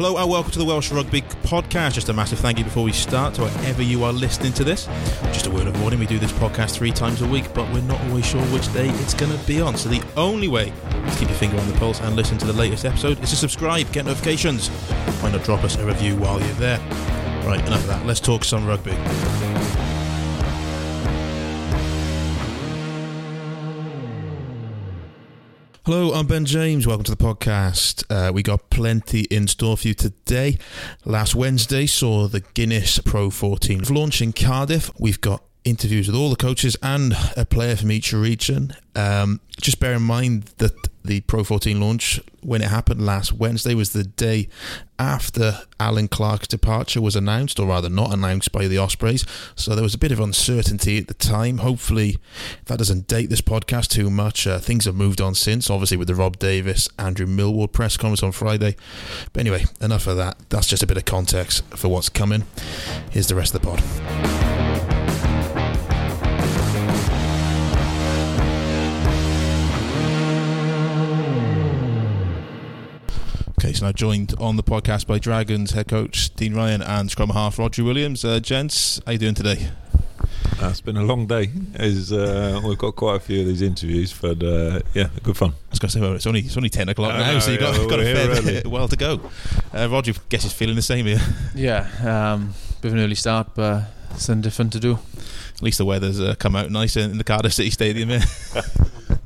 [0.00, 1.92] Hello and welcome to the Welsh Rugby Podcast.
[1.92, 4.86] Just a massive thank you before we start to wherever you are listening to this.
[5.24, 7.82] Just a word of warning, we do this podcast three times a week, but we're
[7.82, 9.76] not always sure which day it's going to be on.
[9.76, 12.54] So the only way to keep your finger on the pulse and listen to the
[12.54, 14.70] latest episode is to subscribe, get notifications.
[15.22, 16.78] Not drop us a review while you're there?
[17.44, 18.06] Right, enough of that.
[18.06, 18.92] Let's talk some rugby.
[25.86, 26.86] Hello, I'm Ben James.
[26.86, 28.04] Welcome to the podcast.
[28.10, 30.58] Uh, we got plenty in store for you today.
[31.06, 34.90] Last Wednesday saw the Guinness Pro 14 launch in Cardiff.
[34.98, 38.74] We've got interviews with all the coaches and a player from each region.
[38.94, 43.74] Um, just bear in mind that the Pro 14 launch, when it happened last Wednesday,
[43.74, 44.48] was the day
[44.98, 49.24] after Allen Clarke's departure was announced, or rather not announced by the Ospreys.
[49.54, 51.58] So there was a bit of uncertainty at the time.
[51.58, 52.18] Hopefully,
[52.66, 54.46] that doesn't date this podcast too much.
[54.46, 58.22] Uh, things have moved on since, obviously, with the Rob Davies, Andrew Millward press conference
[58.22, 58.76] on Friday.
[59.32, 60.38] But anyway, enough of that.
[60.50, 62.44] That's just a bit of context for what's coming.
[63.10, 64.59] Here's the rest of the pod.
[73.70, 77.30] Okay, so now joined on the podcast by Dragons head coach Dean Ryan and scrum
[77.30, 78.24] half Rhodri Williams.
[78.24, 79.68] Uh, gents, how you doing today?
[80.60, 81.52] Uh, it's been a long day.
[82.10, 85.50] uh, we've got quite a few of these interviews, but uh, yeah, good fun.
[85.50, 87.52] I was going to say, well, it's only it's only ten o'clock now, know, so
[87.52, 89.20] you've got, yeah, got a fair bit well to go.
[89.72, 91.20] Uh, Roger, guess he's feeling the same here.
[91.54, 93.84] Yeah, um, bit of an early start, but
[94.16, 94.98] something different to do.
[95.54, 98.10] At least the weather's uh, come out nice in, in the Cardiff City Stadium.
[98.10, 98.24] Yeah.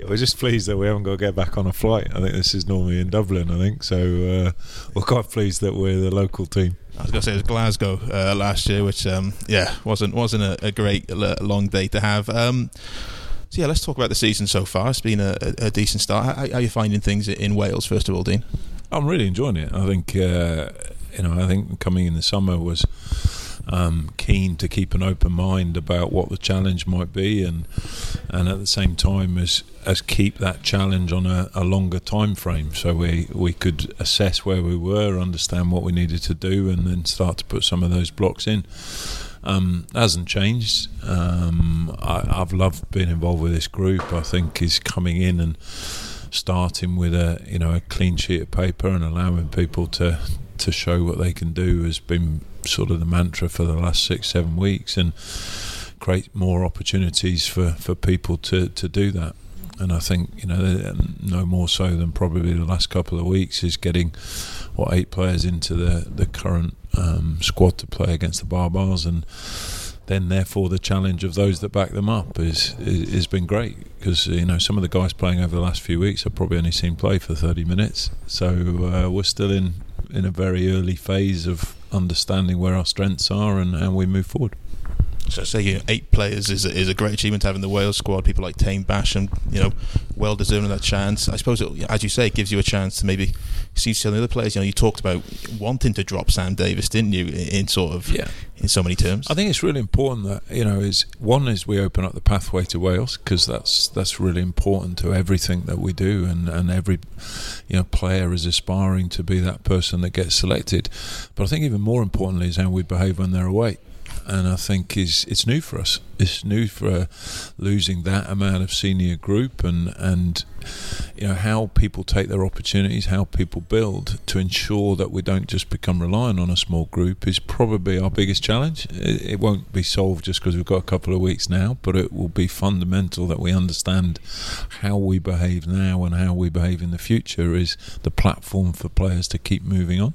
[0.08, 2.08] we're just pleased that we haven't got to get back on a flight.
[2.14, 3.50] I think this is normally in Dublin.
[3.50, 3.96] I think so.
[3.96, 4.52] Uh,
[4.94, 6.76] we're quite pleased that we're the local team.
[6.98, 10.14] I was going to say it was Glasgow uh, last year, which um, yeah wasn't
[10.14, 12.28] wasn't a, a great long day to have.
[12.28, 12.70] Um,
[13.50, 14.90] so yeah, let's talk about the season so far.
[14.90, 16.24] It's been a, a, a decent start.
[16.24, 18.44] How, how, are you finding things in Wales, first of all, Dean?
[18.90, 19.72] I'm really enjoying it.
[19.72, 20.70] I think uh,
[21.16, 21.40] you know.
[21.40, 22.84] I think coming in the summer was
[23.68, 27.66] um, keen to keep an open mind about what the challenge might be, and
[28.28, 32.34] and at the same time as as keep that challenge on a, a longer time
[32.34, 36.68] frame, so we we could assess where we were, understand what we needed to do,
[36.68, 38.64] and then start to put some of those blocks in.
[39.42, 40.88] Um, hasn't changed.
[41.06, 44.12] Um, I, have loved being involved with this group.
[44.12, 45.58] I think is coming in and
[46.34, 50.18] starting with a you know a clean sheet of paper and allowing people to
[50.58, 54.04] to show what they can do has been sort of the mantra for the last
[54.04, 55.12] six, seven weeks, and
[56.00, 59.34] create more opportunities for, for people to, to do that.
[59.80, 63.64] And I think you know no more so than probably the last couple of weeks
[63.64, 64.10] is getting
[64.76, 69.26] what eight players into the the current um, squad to play against the Baa-Baas and
[70.06, 73.76] then therefore the challenge of those that back them up is, is has been great.
[73.98, 76.58] Because you know some of the guys playing over the last few weeks have probably
[76.58, 78.10] only seen play for 30 minutes.
[78.26, 79.74] So uh, we're still in
[80.10, 84.26] in a very early phase of understanding where our strengths are and how we move
[84.26, 84.56] forward.
[85.28, 87.96] So say you know, eight players is a, is a great achievement having the Wales
[87.96, 88.24] squad.
[88.24, 89.72] People like Taine Basham, you know,
[90.16, 91.28] well deserving of that chance.
[91.28, 93.32] I suppose, it, as you say, it gives you a chance to maybe
[93.74, 94.54] see some of the other players.
[94.54, 95.22] You know, you talked about
[95.58, 97.26] wanting to drop Sam Davies, didn't you?
[97.26, 98.28] In sort of yeah.
[98.56, 99.26] in so many terms.
[99.30, 102.20] I think it's really important that you know is one is we open up the
[102.20, 106.70] pathway to Wales because that's that's really important to everything that we do, and and
[106.70, 106.98] every
[107.68, 110.88] you know player is aspiring to be that person that gets selected.
[111.34, 113.78] But I think even more importantly is how we behave when they're away
[114.26, 116.00] and I think is it's new for us.
[116.18, 117.06] It's new for uh,
[117.58, 120.44] losing that amount of senior group and and
[121.16, 125.46] you know how people take their opportunities, how people build to ensure that we don't
[125.46, 128.86] just become reliant on a small group is probably our biggest challenge.
[128.90, 131.96] It, it won't be solved just because we've got a couple of weeks now, but
[131.96, 134.18] it will be fundamental that we understand
[134.80, 138.88] how we behave now and how we behave in the future is the platform for
[138.88, 140.14] players to keep moving on.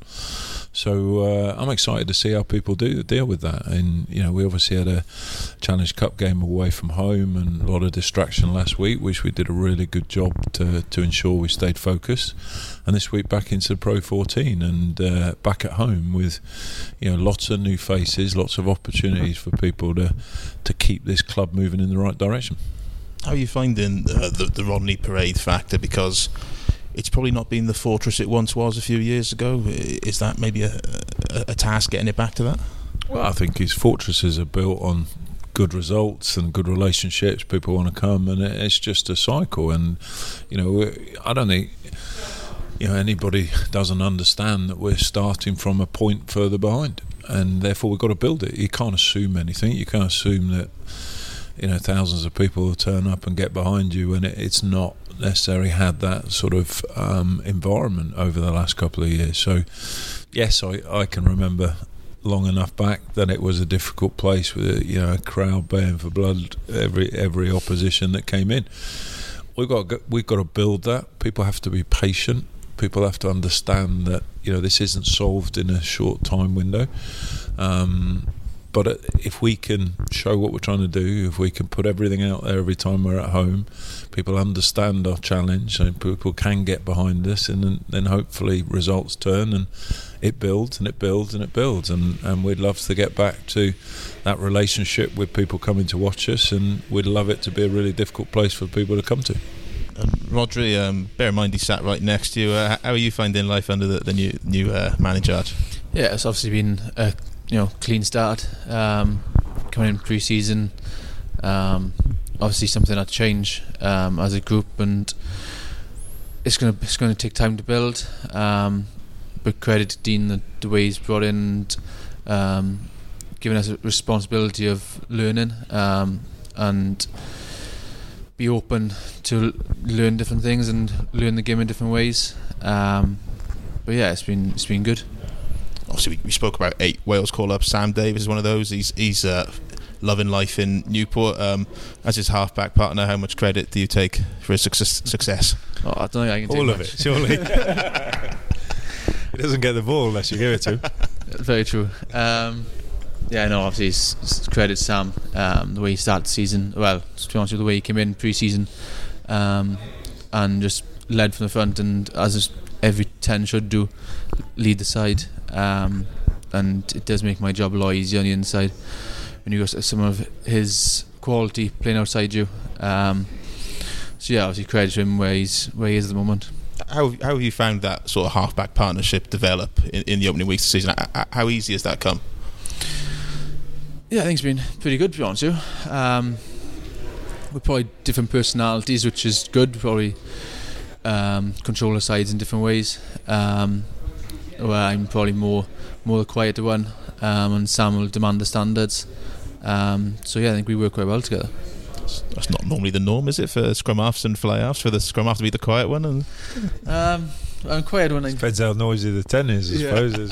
[0.72, 3.68] So uh, I'm excited to see how people do deal with that.
[3.68, 5.04] And you know, we obviously had a
[5.62, 9.32] Challenge Cup game away from home and a lot of distraction last week, which we
[9.32, 12.34] did a really good job to to ensure we stayed focused.
[12.86, 16.40] And this week back into the Pro 14 and uh, back at home with
[17.00, 20.14] you know lots of new faces, lots of opportunities for people to
[20.64, 22.58] to keep this club moving in the right direction.
[23.26, 25.78] How are you finding uh, the, the Rodney Parade factor?
[25.78, 26.30] Because
[26.94, 29.64] it's probably not been the fortress it once was a few years ago.
[29.66, 30.80] Is that maybe a,
[31.30, 32.60] a, a task getting it back to that?
[33.10, 35.08] Well, I think his fortresses are built on
[35.54, 37.44] good results and good relationships.
[37.44, 39.72] People want to come, and it's just a cycle.
[39.72, 39.98] And
[40.50, 40.92] you know,
[41.26, 41.72] I don't think
[42.80, 47.92] you know anybody doesn't understand that we're starting from a point further behind, and therefore
[47.92, 48.56] we've got to build it.
[48.56, 49.74] You can't assume anything.
[49.74, 50.70] You can't assume that
[51.58, 54.64] you know thousands of people will turn up and get behind you, and it, it's
[54.64, 59.38] not necessarily had that sort of um, environment over the last couple of years.
[59.38, 59.64] So,
[60.32, 61.76] yes, I, I can remember
[62.24, 65.98] long enough back that it was a difficult place with you know a crowd baying
[65.98, 68.66] for blood every every opposition that came in.
[69.56, 71.20] We've got we've got to build that.
[71.20, 72.46] People have to be patient.
[72.78, 76.88] People have to understand that you know this isn't solved in a short time window.
[77.58, 78.28] Um,
[78.72, 78.88] but
[79.20, 82.44] if we can show what we're trying to do, if we can put everything out
[82.44, 83.66] there every time we're at home,
[84.12, 89.16] people understand our challenge and people can get behind us, and then, then hopefully results
[89.16, 89.68] turn and
[90.22, 91.90] it builds and it builds and it builds.
[91.90, 93.74] And, and we'd love to get back to
[94.24, 97.70] that relationship with people coming to watch us, and we'd love it to be a
[97.70, 99.36] really difficult place for people to come to.
[99.98, 102.52] Um, Rhodri, um, bear in mind he sat right next to you.
[102.52, 105.44] Uh, how are you finding life under the, the new new uh, manager?
[105.92, 107.14] Yeah, it's obviously been a
[107.50, 109.24] you know clean start um,
[109.72, 110.72] coming in pre-season.
[111.42, 111.94] Um,
[112.36, 115.12] obviously, something had change um, as a group, and
[116.46, 118.08] it's going to it's to take time to build.
[118.32, 118.86] Um,
[119.44, 121.78] but credit to Dean the, the way he's brought in, and,
[122.28, 122.90] um,
[123.40, 126.22] giving us a responsibility of learning um,
[126.56, 127.08] and
[128.36, 128.94] be open
[129.24, 129.54] to
[129.84, 132.36] learn different things and learn the game in different ways.
[132.60, 135.04] but yeah, it's been it's been good
[135.90, 137.68] obviously we, we spoke about eight Wales call ups.
[137.68, 138.70] Sam Davies is one of those.
[138.70, 139.52] He's he's uh,
[140.02, 141.40] loving life in Newport.
[141.40, 141.68] Um,
[142.04, 145.02] as his halfback partner, how much credit do you take for his success?
[145.06, 145.56] success?
[145.84, 146.94] Oh, I don't think I can all of much.
[146.94, 147.00] it.
[147.00, 147.30] Surely,
[149.32, 150.82] he doesn't get the ball unless you give it to him.
[151.28, 151.90] Very true.
[152.14, 152.66] Um,
[153.30, 156.74] yeah, no, obviously it's, credit Sam um, the way he started the season.
[156.76, 158.68] Well, to be honest with you, the way he came in pre-season
[159.28, 159.78] um,
[160.34, 162.50] and just led from the front and as
[162.82, 163.88] every ten should do,
[164.58, 166.08] lead the side um,
[166.52, 168.72] and it does make my job a lot easier on the inside
[169.44, 172.48] when you got some of his quality playing outside you.
[172.80, 173.28] Um,
[174.18, 176.50] so yeah, obviously credit to him where he's where he is at the moment.
[176.88, 180.48] How how have you found that sort of halfback partnership develop in, in the opening
[180.48, 180.96] weeks of the season?
[181.32, 182.22] How easy has that come?
[184.10, 185.92] Yeah, I think it's been pretty good to be honest with you.
[185.92, 186.38] Um,
[187.54, 189.80] we're probably different personalities, which is good.
[189.80, 190.16] Probably
[191.10, 193.00] um, control the sides in different ways.
[193.28, 193.86] Um,
[194.60, 195.66] where I'm probably more
[196.06, 196.88] more the quieter one,
[197.22, 199.08] um, and Sam will demand the standards.
[199.64, 201.50] Um, so yeah, I think we work quite well together.
[202.34, 204.82] That's not normally the norm, is it, for scrum halves and fly halves?
[204.82, 206.26] For the scrum half to be the quiet one, and
[206.88, 207.30] um,
[207.68, 209.72] I'm quiet when I depends how noisy the ten is.
[209.72, 209.90] I yeah.
[209.90, 210.32] suppose.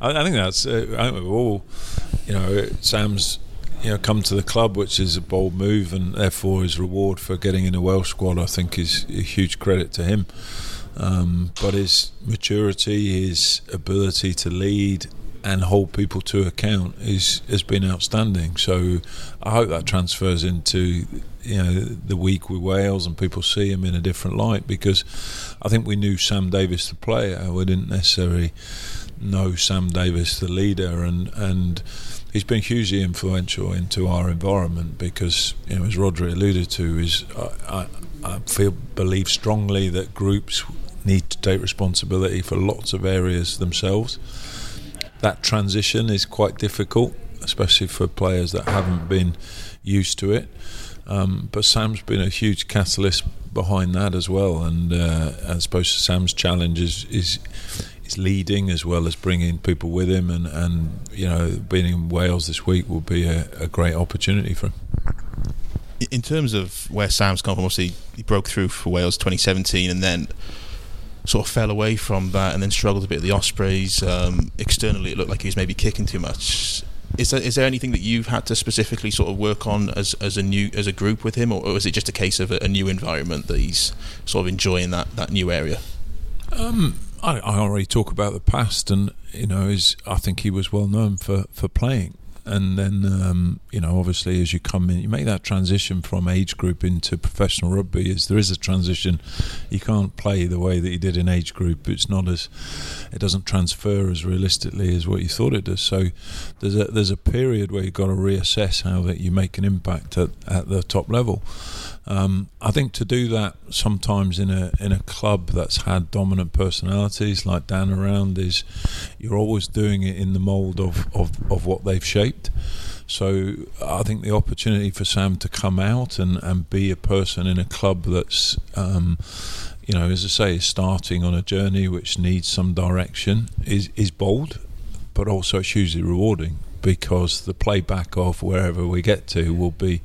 [0.00, 0.66] I, I, think that's.
[0.66, 1.64] Uh, I think we all,
[2.26, 3.38] you know, Sam's
[3.82, 7.20] you know, come to the club, which is a bold move, and therefore his reward
[7.20, 10.26] for getting in the Welsh squad, I think, is a huge credit to him.
[10.96, 15.06] Um, but his maturity, his ability to lead
[15.44, 18.56] and hold people to account is has been outstanding.
[18.56, 18.98] So
[19.42, 21.06] I hope that transfers into
[21.42, 25.04] you know the week with Wales and people see him in a different light because
[25.62, 28.52] I think we knew Sam Davies the player, we didn't necessarily
[29.20, 31.82] know Sam Davies the leader, and and
[32.36, 37.24] he's been hugely influential into our environment because you know as Rhodri alluded to is
[37.34, 37.86] I, I,
[38.24, 40.62] I feel believe strongly that groups
[41.02, 44.18] need to take responsibility for lots of areas themselves.
[45.20, 49.34] That transition is quite difficult, especially for players that haven't been
[49.82, 50.46] used to it.
[51.06, 53.24] Um, but Sam's been a huge catalyst
[53.54, 57.38] behind that as well, and uh, I suppose Sam's challenge is, is
[58.06, 62.08] is leading as well as bringing people with him, and, and you know being in
[62.08, 64.74] Wales this week will be a, a great opportunity for him
[66.10, 70.02] in terms of where Sam's come from, obviously he broke through for Wales 2017, and
[70.02, 70.28] then
[71.24, 74.02] sort of fell away from that and then struggled a bit at the Ospreys.
[74.02, 76.82] Um, externally, it looked like he was maybe kicking too much.
[77.18, 80.14] Is there, is there anything that you've had to specifically sort of work on as,
[80.14, 82.40] as a new as a group with him, or, or is it just a case
[82.40, 83.92] of a, a, new environment that he's
[84.26, 85.78] sort of enjoying that, that new area?
[86.52, 90.50] Um, I, I already talk about the past, and you know, is I think he
[90.50, 92.16] was well known for, for playing.
[92.48, 96.28] And then um, you know obviously as you come in you make that transition from
[96.28, 99.20] age group into professional rugby is there is a transition.
[99.68, 101.88] You can't play the way that you did in age group.
[101.88, 102.48] It's not as
[103.10, 105.80] it doesn't transfer as realistically as what you thought it does.
[105.80, 106.04] So
[106.60, 109.64] there's a there's a period where you've got to reassess how that you make an
[109.64, 111.42] impact at, at the top level
[112.08, 116.52] um, I think to do that sometimes in a in a club that's had dominant
[116.52, 118.62] personalities like Dan around is
[119.18, 122.50] you're always doing it in the mould of, of, of what they've shaped.
[123.08, 127.46] So I think the opportunity for Sam to come out and, and be a person
[127.46, 129.18] in a club that's, um,
[129.86, 133.90] you know, as I say, is starting on a journey which needs some direction is,
[133.94, 134.58] is bold,
[135.14, 140.00] but also it's hugely rewarding because the playback of wherever we get to will be,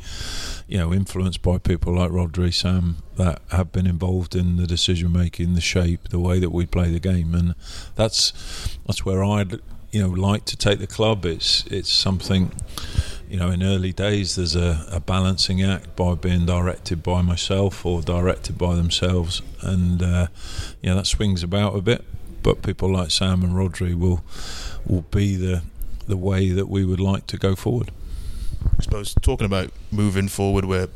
[0.68, 5.14] you know, influenced by people like Rhodri, Sam, that have been involved in the decision
[5.14, 7.54] making, the shape, the way that we play the game, and
[7.96, 8.34] that's
[8.88, 9.60] that's where I'd
[9.92, 11.24] you know like to take the club.
[11.24, 12.52] It's it's something.
[13.30, 17.86] You know, in early days, there's a, a balancing act by being directed by myself
[17.86, 20.28] or directed by themselves, and uh,
[20.82, 22.04] you know that swings about a bit.
[22.42, 24.26] But people like Sam and Rhodri will
[24.88, 25.62] will be the
[26.12, 27.90] the way that we would like to go forward.
[28.78, 30.90] I suppose talking about moving forward, we're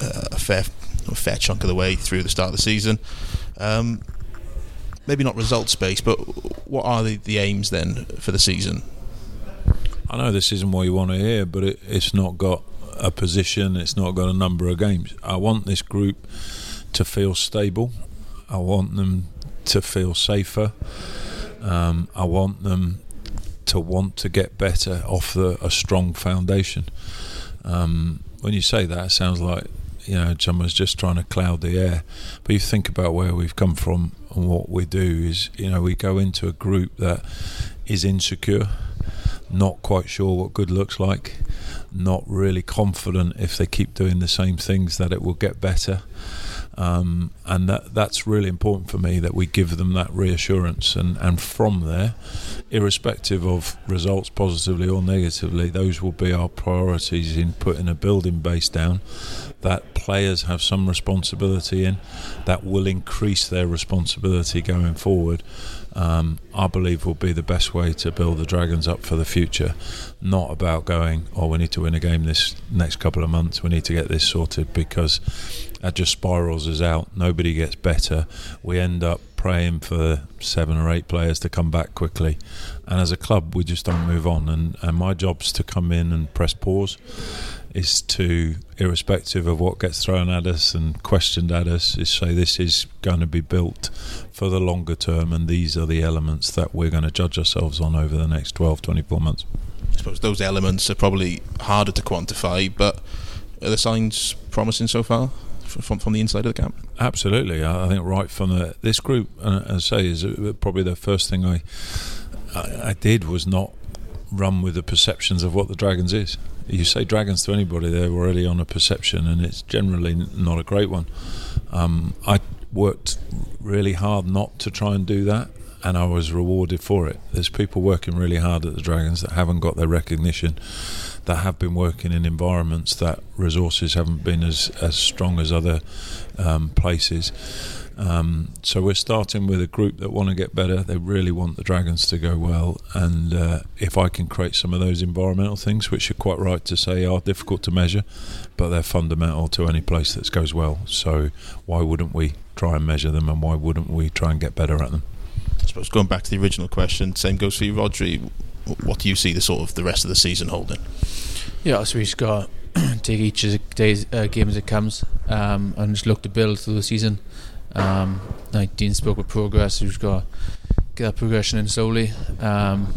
[0.00, 0.64] uh, a fair
[1.08, 2.98] a fair chunk of the way through the start of the season.
[3.58, 4.02] Um,
[5.06, 6.16] maybe not results based, but
[6.68, 8.82] what are the, the aims then for the season?
[10.10, 12.64] I know this isn't what you want to hear, but it, it's not got
[12.98, 15.14] a position, it's not got a number of games.
[15.22, 16.26] I want this group
[16.92, 17.92] to feel stable.
[18.50, 19.28] I want them
[19.66, 20.72] to feel safer.
[21.62, 23.00] Um, I want them
[23.66, 26.84] to want to get better off the, a strong foundation.
[27.64, 29.64] Um, when you say that, it sounds like
[30.04, 32.02] you know someone's just trying to cloud the air.
[32.44, 35.80] But you think about where we've come from and what we do is, you know,
[35.80, 37.24] we go into a group that
[37.86, 38.68] is insecure,
[39.50, 41.38] not quite sure what good looks like,
[41.92, 46.02] not really confident if they keep doing the same things that it will get better.
[46.78, 50.94] Um, and that that's really important for me that we give them that reassurance.
[50.94, 52.14] And, and from there
[52.70, 58.40] irrespective of results positively or negatively those will be our priorities in putting a building
[58.40, 59.00] base down
[59.60, 61.96] that players have some responsibility in
[62.44, 65.42] that will increase their responsibility going forward.
[65.94, 69.24] Um, I believe will be the best way to build the Dragons up for the
[69.24, 69.74] future.
[70.20, 73.62] Not about going, oh, we need to win a game this next couple of months,
[73.62, 75.20] we need to get this sorted because
[75.80, 77.16] that just spirals us out.
[77.16, 78.26] Nobody gets better.
[78.62, 82.38] We end up praying for seven or eight players to come back quickly.
[82.86, 84.48] And as a club, we just don't move on.
[84.48, 86.98] And, and my job's to come in and press pause
[87.74, 92.32] is to, irrespective of what gets thrown at us and questioned at us, is say
[92.32, 93.90] this is going to be built
[94.32, 97.80] for the longer term, and these are the elements that we're going to judge ourselves
[97.80, 99.44] on over the next 12, 24 months.
[99.92, 103.00] I suppose those elements are probably harder to quantify, but
[103.62, 105.30] are the signs promising so far
[105.80, 106.76] from from the inside of the camp?
[106.98, 110.24] Absolutely, I think right from the, this group, uh, as I say, is
[110.60, 111.62] probably the first thing I,
[112.54, 113.72] I I did was not
[114.32, 116.36] run with the perceptions of what the Dragons is
[116.68, 120.62] you say dragons to anybody, they're already on a perception, and it's generally not a
[120.62, 121.06] great one.
[121.70, 122.40] Um, I
[122.72, 123.18] worked
[123.60, 125.48] really hard not to try and do that,
[125.86, 127.18] and I was rewarded for it.
[127.32, 130.58] There's people working really hard at the Dragons that haven't got their recognition,
[131.24, 135.80] that have been working in environments that resources haven't been as, as strong as other
[136.38, 137.32] um, places
[137.98, 140.82] um, so we're starting with a group that want to get better.
[140.82, 144.74] They really want the Dragons to go well, and uh, if I can create some
[144.74, 148.04] of those environmental things, which you're quite right to say are difficult to measure,
[148.58, 150.80] but they're fundamental to any place that goes well.
[150.84, 151.30] So
[151.64, 154.82] why wouldn't we try and measure them, and why wouldn't we try and get better
[154.82, 155.02] at them?
[155.66, 158.30] I suppose going back to the original question, same goes for you, Rhodri.
[158.84, 160.78] What do you see the sort of the rest of the season holding?
[161.64, 162.48] Yeah, so we just got
[163.02, 163.44] take each
[163.74, 167.18] day's uh, game as it comes, um, and just look to build through the season.
[167.74, 168.20] Um,
[168.52, 170.22] like Dean spoke with progress, we've got
[170.94, 172.12] get that progression in slowly.
[172.38, 172.94] Um,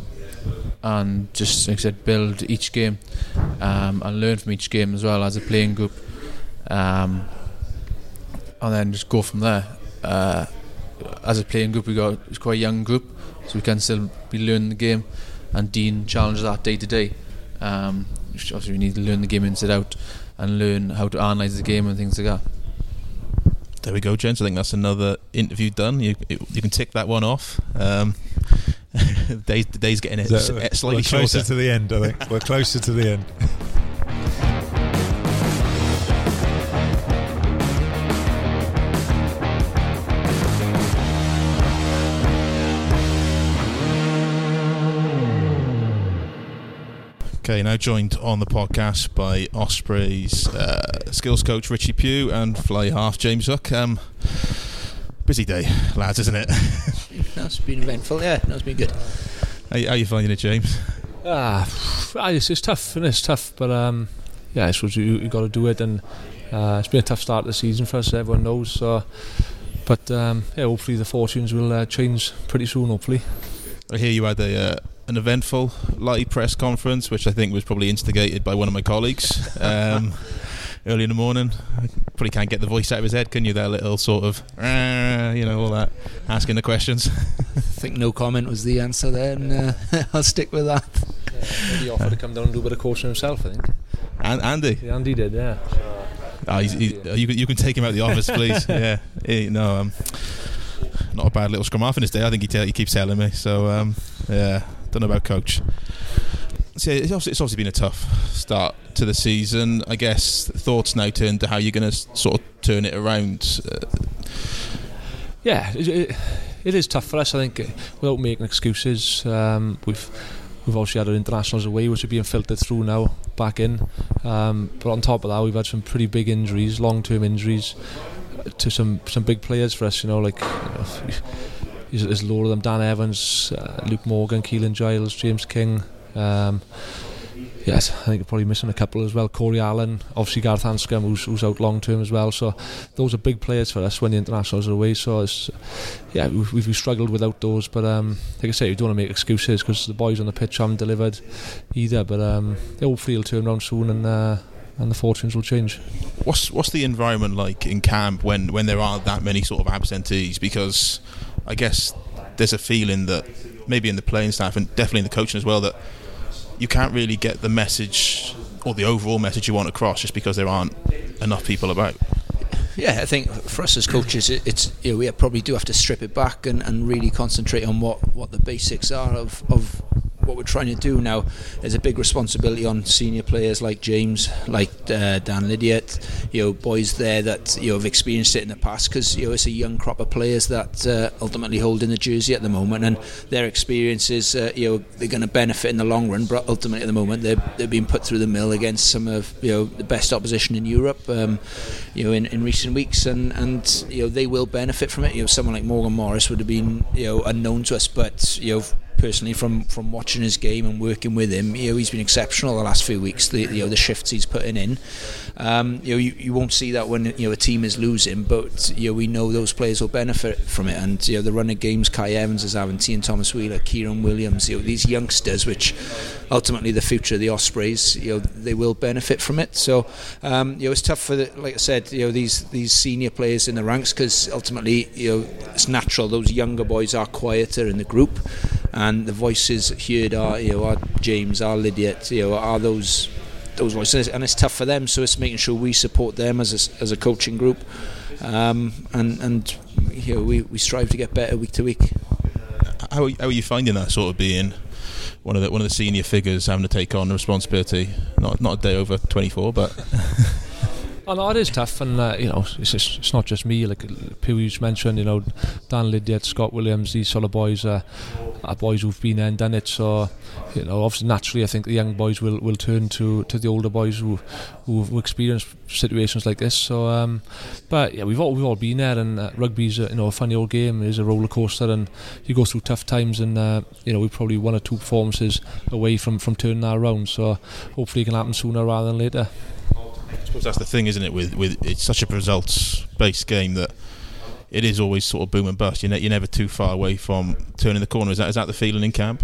[0.84, 3.00] and just like I said, build each game
[3.62, 5.92] um, and learn from each game as well as a playing group,
[6.70, 7.28] um,
[8.62, 9.66] and then just go from there.
[10.04, 10.46] Uh,
[11.24, 13.06] as a playing group, we got it's quite a young group,
[13.48, 15.04] so we can still be learning the game,
[15.54, 17.14] and Dean challenges that day to day.
[17.62, 19.96] Um, obviously, we need to learn the game inside out
[20.38, 22.52] and learn how to analyse the game and things like that.
[23.84, 24.42] There we go, gents.
[24.42, 26.00] I think that's another interview done.
[26.00, 27.60] You you can tick that one off.
[27.76, 28.16] Um,
[28.94, 31.48] the, day, the day's getting it slightly we're closer shorter.
[31.48, 31.94] to the end.
[31.94, 33.26] I think we're closer to the end.
[47.50, 52.92] Okay, now joined on the podcast by Ospreys uh, skills coach Richie Pugh and fly
[52.92, 53.72] half James Hook.
[53.72, 54.00] Um,
[55.26, 56.48] busy day, lads, isn't it?
[57.34, 58.38] That's been eventful, yeah.
[58.38, 58.92] That's been good.
[59.72, 60.78] how, how you finding it, James?
[61.26, 61.64] Ah,
[62.30, 64.10] it's, it's tough, and it's tough, but um,
[64.54, 66.02] yeah, I suppose you you got to do it, and
[66.52, 68.14] uh, it's been a tough start to the season for us.
[68.14, 68.70] Everyone knows.
[68.70, 69.04] So,
[69.88, 72.90] but um, yeah, hopefully the fortunes will uh, change pretty soon.
[72.90, 73.22] Hopefully.
[73.92, 74.76] I hear you had a uh,
[75.10, 78.82] an eventful light press conference, which I think was probably instigated by one of my
[78.82, 80.14] colleagues um,
[80.86, 81.52] early in the morning.
[81.78, 83.54] I probably can't get the voice out of his head, can you?
[83.54, 85.90] That little sort of, you know, all that
[86.30, 87.08] asking the questions.
[87.58, 89.74] I think no comment was the answer there, and uh,
[90.14, 90.86] I'll stick with that.
[91.80, 93.46] he offered to come down and do a bit of coaching himself.
[93.46, 93.70] I think.
[94.20, 95.34] And Andy, Yeah, Andy did.
[95.34, 95.58] Yeah.
[96.48, 98.66] Ah, he's, he, you, can, you can take him out of the office, please.
[98.70, 99.92] yeah, He- no, um,
[101.14, 102.26] not a bad little scrum half in his day.
[102.26, 103.30] I think he, tell, he keeps telling me.
[103.32, 103.96] So um,
[104.28, 105.62] yeah, don't know about coach.
[106.78, 109.84] So it's obviously, it's obviously been a tough start to the season.
[109.88, 113.62] I guess thoughts now turn to how you're going to sort of turn it around.
[113.70, 113.86] Uh,
[115.44, 116.16] Yeah, it,
[116.64, 117.36] it, is tough for us.
[117.36, 120.10] I think uh, without making excuses, um, we've
[120.66, 123.82] we've obviously had our internationals away, which are being filtered through now back in.
[124.24, 127.76] Um, but on top of that, we've had some pretty big injuries, long-term injuries
[128.38, 130.04] uh, to some some big players for us.
[130.04, 130.40] You know, like.
[130.40, 130.86] You know,
[131.92, 135.84] there's, there's a lot of them: Dan Evans, uh, Luke Morgan, Keelan Giles, James King.
[136.16, 136.62] Um,
[137.66, 139.30] Yes, I think you're probably missing a couple as well.
[139.30, 142.32] Cory Allen, obviously Gareth Anscombe, who's, who's out long term as well.
[142.32, 142.56] So
[142.96, 144.94] those are big players for us when the internationals are away.
[144.94, 145.52] So it's,
[146.14, 147.68] yeah, we've, we've struggled without those.
[147.68, 150.26] But um, like I say, we don't want to make excuses because the boys on
[150.26, 151.20] the pitch haven't delivered
[151.76, 152.04] either.
[152.04, 154.38] But um, hopefully it'll turn around soon and uh,
[154.78, 155.78] and the fortunes will change.
[156.24, 159.68] what's what's the environment like in camp when, when there are that many sort of
[159.68, 160.40] absentees?
[160.40, 161.02] Because
[161.46, 161.94] I guess
[162.38, 163.26] there's a feeling that
[163.68, 165.76] maybe in the playing staff and definitely in the coaching as well that
[166.58, 170.36] you can't really get the message or the overall message you want across just because
[170.36, 170.74] there aren't
[171.22, 171.96] enough people about.
[172.76, 175.66] Yeah, I think for us as coaches, it, it's you know, we probably do have
[175.66, 179.44] to strip it back and, and really concentrate on what, what the basics are of,
[179.52, 179.82] of
[180.30, 181.26] what we're trying to do now.
[181.60, 186.00] There's a big responsibility on senior players like James, like uh, Dan Lydiate,
[186.32, 189.28] you know, boys there that you know have experienced it in the past because you
[189.28, 192.44] know it's a young crop of players that uh, ultimately hold in the jersey at
[192.44, 192.98] the moment, and
[193.30, 196.26] their experiences, uh, you know, they're going to benefit in the long run.
[196.26, 199.34] But ultimately, at the moment, they're they're being put through the mill against some of
[199.42, 201.40] you know the best opposition in Europe, um,
[201.96, 205.16] you know, in, in recent weeks, and and you know they will benefit from it.
[205.16, 208.38] You know, someone like Morgan Morris would have been you know unknown to us, but
[208.40, 208.66] you know
[209.00, 212.56] personally from from watching his game and working with him you know he's been exceptional
[212.58, 214.78] the last few weeks the you know the shifts he's putting in
[215.38, 218.24] um, you know you, you won't see that when you know a team is losing
[218.24, 221.32] but you know we know those players will benefit from it and you know the
[221.32, 225.46] running games Kai Evans is having Tiaan Thomas Wheeler Kieran Williams you know these youngsters
[225.46, 225.74] which
[226.32, 229.86] ultimately the future of the Ospreys you know they will benefit from it so
[230.24, 233.10] um, you know it's tough for the, like I said you know these these senior
[233.10, 237.68] players in the ranks because ultimately you know it's natural those younger boys are quieter
[237.68, 238.20] in the group
[238.74, 243.10] and the voices heard are you know are James are Lydiate you know are those
[243.60, 244.08] those voices.
[244.08, 244.88] And it's tough for them.
[244.88, 247.60] So it's making sure we support them as a, as a coaching group.
[248.22, 249.56] Um, and and
[249.92, 251.92] you know we, we strive to get better week to week.
[252.92, 254.54] How are, how are you finding that sort of being
[255.24, 257.90] one of the one of the senior figures having to take on the responsibility?
[258.18, 259.72] Not not a day over 24, but
[261.10, 263.66] Oh no, it is tough, and uh, you know, it's, just, it's not just me.
[263.66, 263.80] Like
[264.22, 265.22] Pugh's mentioned, you know,
[265.68, 267.82] Dan Lydiate, Scott Williams, these sort of boys are,
[268.44, 269.68] are boys who've been there and done it.
[269.68, 270.12] So,
[270.54, 273.48] you know, obviously, naturally, I think the young boys will, will turn to, to the
[273.48, 274.20] older boys who
[274.68, 276.54] who've experienced situations like this.
[276.54, 277.24] So, um,
[277.70, 280.12] but yeah, we've all we've all been there, and uh, rugby's a, you know a
[280.12, 280.84] funny old game.
[280.84, 281.90] It is a roller coaster, and
[282.26, 285.42] you go through tough times, and uh, you know we're probably one or two performances
[285.72, 287.10] away from from turning that around.
[287.10, 287.40] So,
[287.76, 289.28] hopefully, it can happen sooner rather than later.
[290.30, 291.12] Suppose that's the thing, isn't it?
[291.12, 293.72] With with it's such a results-based game that
[294.52, 295.82] it is always sort of boom and bust.
[295.82, 298.12] You're, ne- you're never too far away from turning the corner.
[298.12, 299.24] Is that is that the feeling in camp?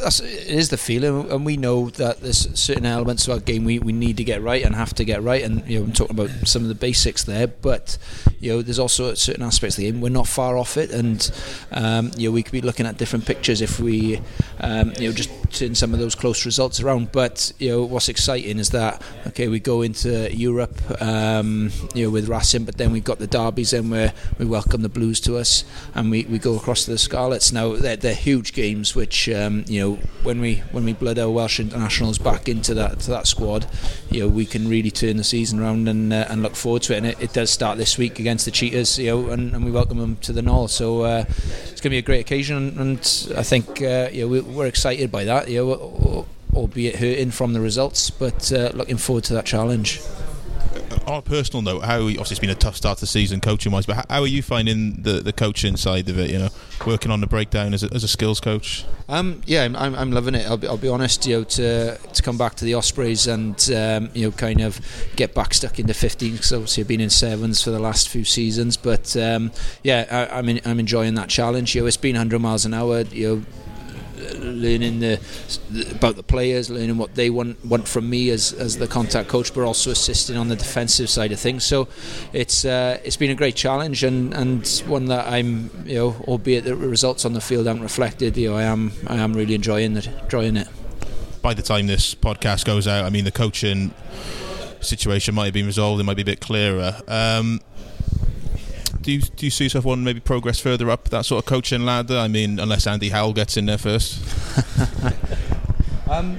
[0.00, 3.64] That's it is the feeling, and we know that there's certain elements of our game
[3.64, 5.42] we, we need to get right and have to get right.
[5.42, 7.98] And you know, I'm talking about some of the basics there, but
[8.40, 11.30] you know, there's also certain aspects of the game we're not far off it, and
[11.70, 14.20] um, you know, we could be looking at different pictures if we,
[14.60, 17.12] um, you know, just turn some of those close results around.
[17.12, 22.10] But you know, what's exciting is that okay, we go into Europe, um, you know,
[22.10, 25.36] with Racing, but then we've got the derbies, and where we welcome the Blues to
[25.36, 27.52] us, and we, we go across to the Scarlets.
[27.52, 29.81] Now they're, they're huge games, which um, you know
[30.22, 33.66] when we when we blood our Welsh internationals back into that that squad,
[34.10, 36.94] you know we can really turn the season around and uh, and look forward to
[36.94, 36.98] it.
[36.98, 39.70] And it, it does start this week against the Cheetahs, you know, and, and we
[39.70, 40.68] welcome them to the Gnoll.
[40.70, 42.98] So uh, it's going to be a great occasion, and
[43.36, 45.48] I think uh, you know we, we're excited by that.
[45.48, 50.00] You know, albeit hurting from the results, but uh, looking forward to that challenge.
[51.06, 53.72] On a personal note, how obviously it's been a tough start to the season coaching
[53.72, 56.30] wise, but how, are you finding the the coaching side of it?
[56.30, 56.48] You know,
[56.86, 58.84] working on the breakdown as a, as a skills coach.
[59.08, 60.46] Um, yeah, I'm, I'm, loving it.
[60.46, 63.56] I'll be, I'll be honest, you know, to to come back to the Ospreys and
[63.74, 64.80] um, you know kind of
[65.16, 68.24] get back stuck into 15 because obviously I've been in sevens for the last few
[68.24, 68.76] seasons.
[68.76, 69.50] But um,
[69.82, 71.74] yeah, I, I'm in, I'm enjoying that challenge.
[71.74, 73.00] You know, it's been 100 miles an hour.
[73.00, 73.44] You know
[74.40, 75.20] learning the,
[75.90, 79.54] about the players, learning what they want want from me as, as the contact coach,
[79.54, 81.64] but also assisting on the defensive side of things.
[81.64, 81.88] So
[82.32, 86.64] it's uh, it's been a great challenge and, and one that I'm you know, albeit
[86.64, 89.96] the results on the field aren't reflected, you know, I am I am really enjoying
[89.96, 90.68] it enjoying it.
[91.42, 93.92] by the time this podcast goes out, I mean the coaching
[94.80, 96.00] situation might have been resolved.
[96.00, 96.96] It might be a bit clearer.
[97.08, 97.60] Um,
[99.02, 101.84] do you do you see yourself wanting maybe progress further up that sort of coaching
[101.84, 102.16] ladder?
[102.16, 104.20] I mean, unless Andy Howell gets in there first.
[106.12, 106.36] Um,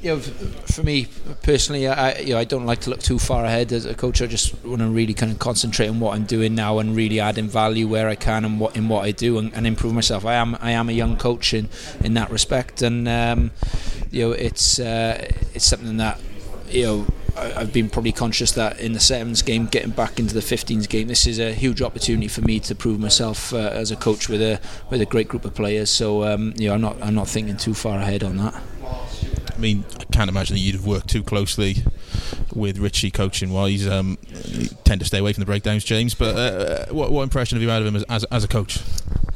[0.00, 1.08] you know, for me
[1.42, 4.22] personally, I you know I don't like to look too far ahead as a coach.
[4.22, 7.18] I just want to really kind of concentrate on what I'm doing now and really
[7.18, 10.24] adding value where I can and what in what I do and, and improve myself.
[10.24, 11.68] I am I am a young coach in,
[12.04, 13.50] in that respect, and um,
[14.12, 16.20] you know it's uh, it's something that
[16.68, 17.06] you know.
[17.36, 20.88] I- I've been probably conscious that in the sevens game, getting back into the 15s
[20.88, 24.28] game, this is a huge opportunity for me to prove myself uh, as a coach
[24.28, 25.90] with a with a great group of players.
[25.90, 28.54] So um, you know, I'm not I'm not thinking too far ahead on that.
[29.54, 31.76] I mean, I can't imagine that you'd have worked too closely
[32.54, 33.86] with Richie coaching wise.
[33.86, 34.18] Um,
[34.84, 36.14] tend to stay away from the breakdowns, James.
[36.14, 38.80] But uh, what, what impression have you had of him as, as, as a coach?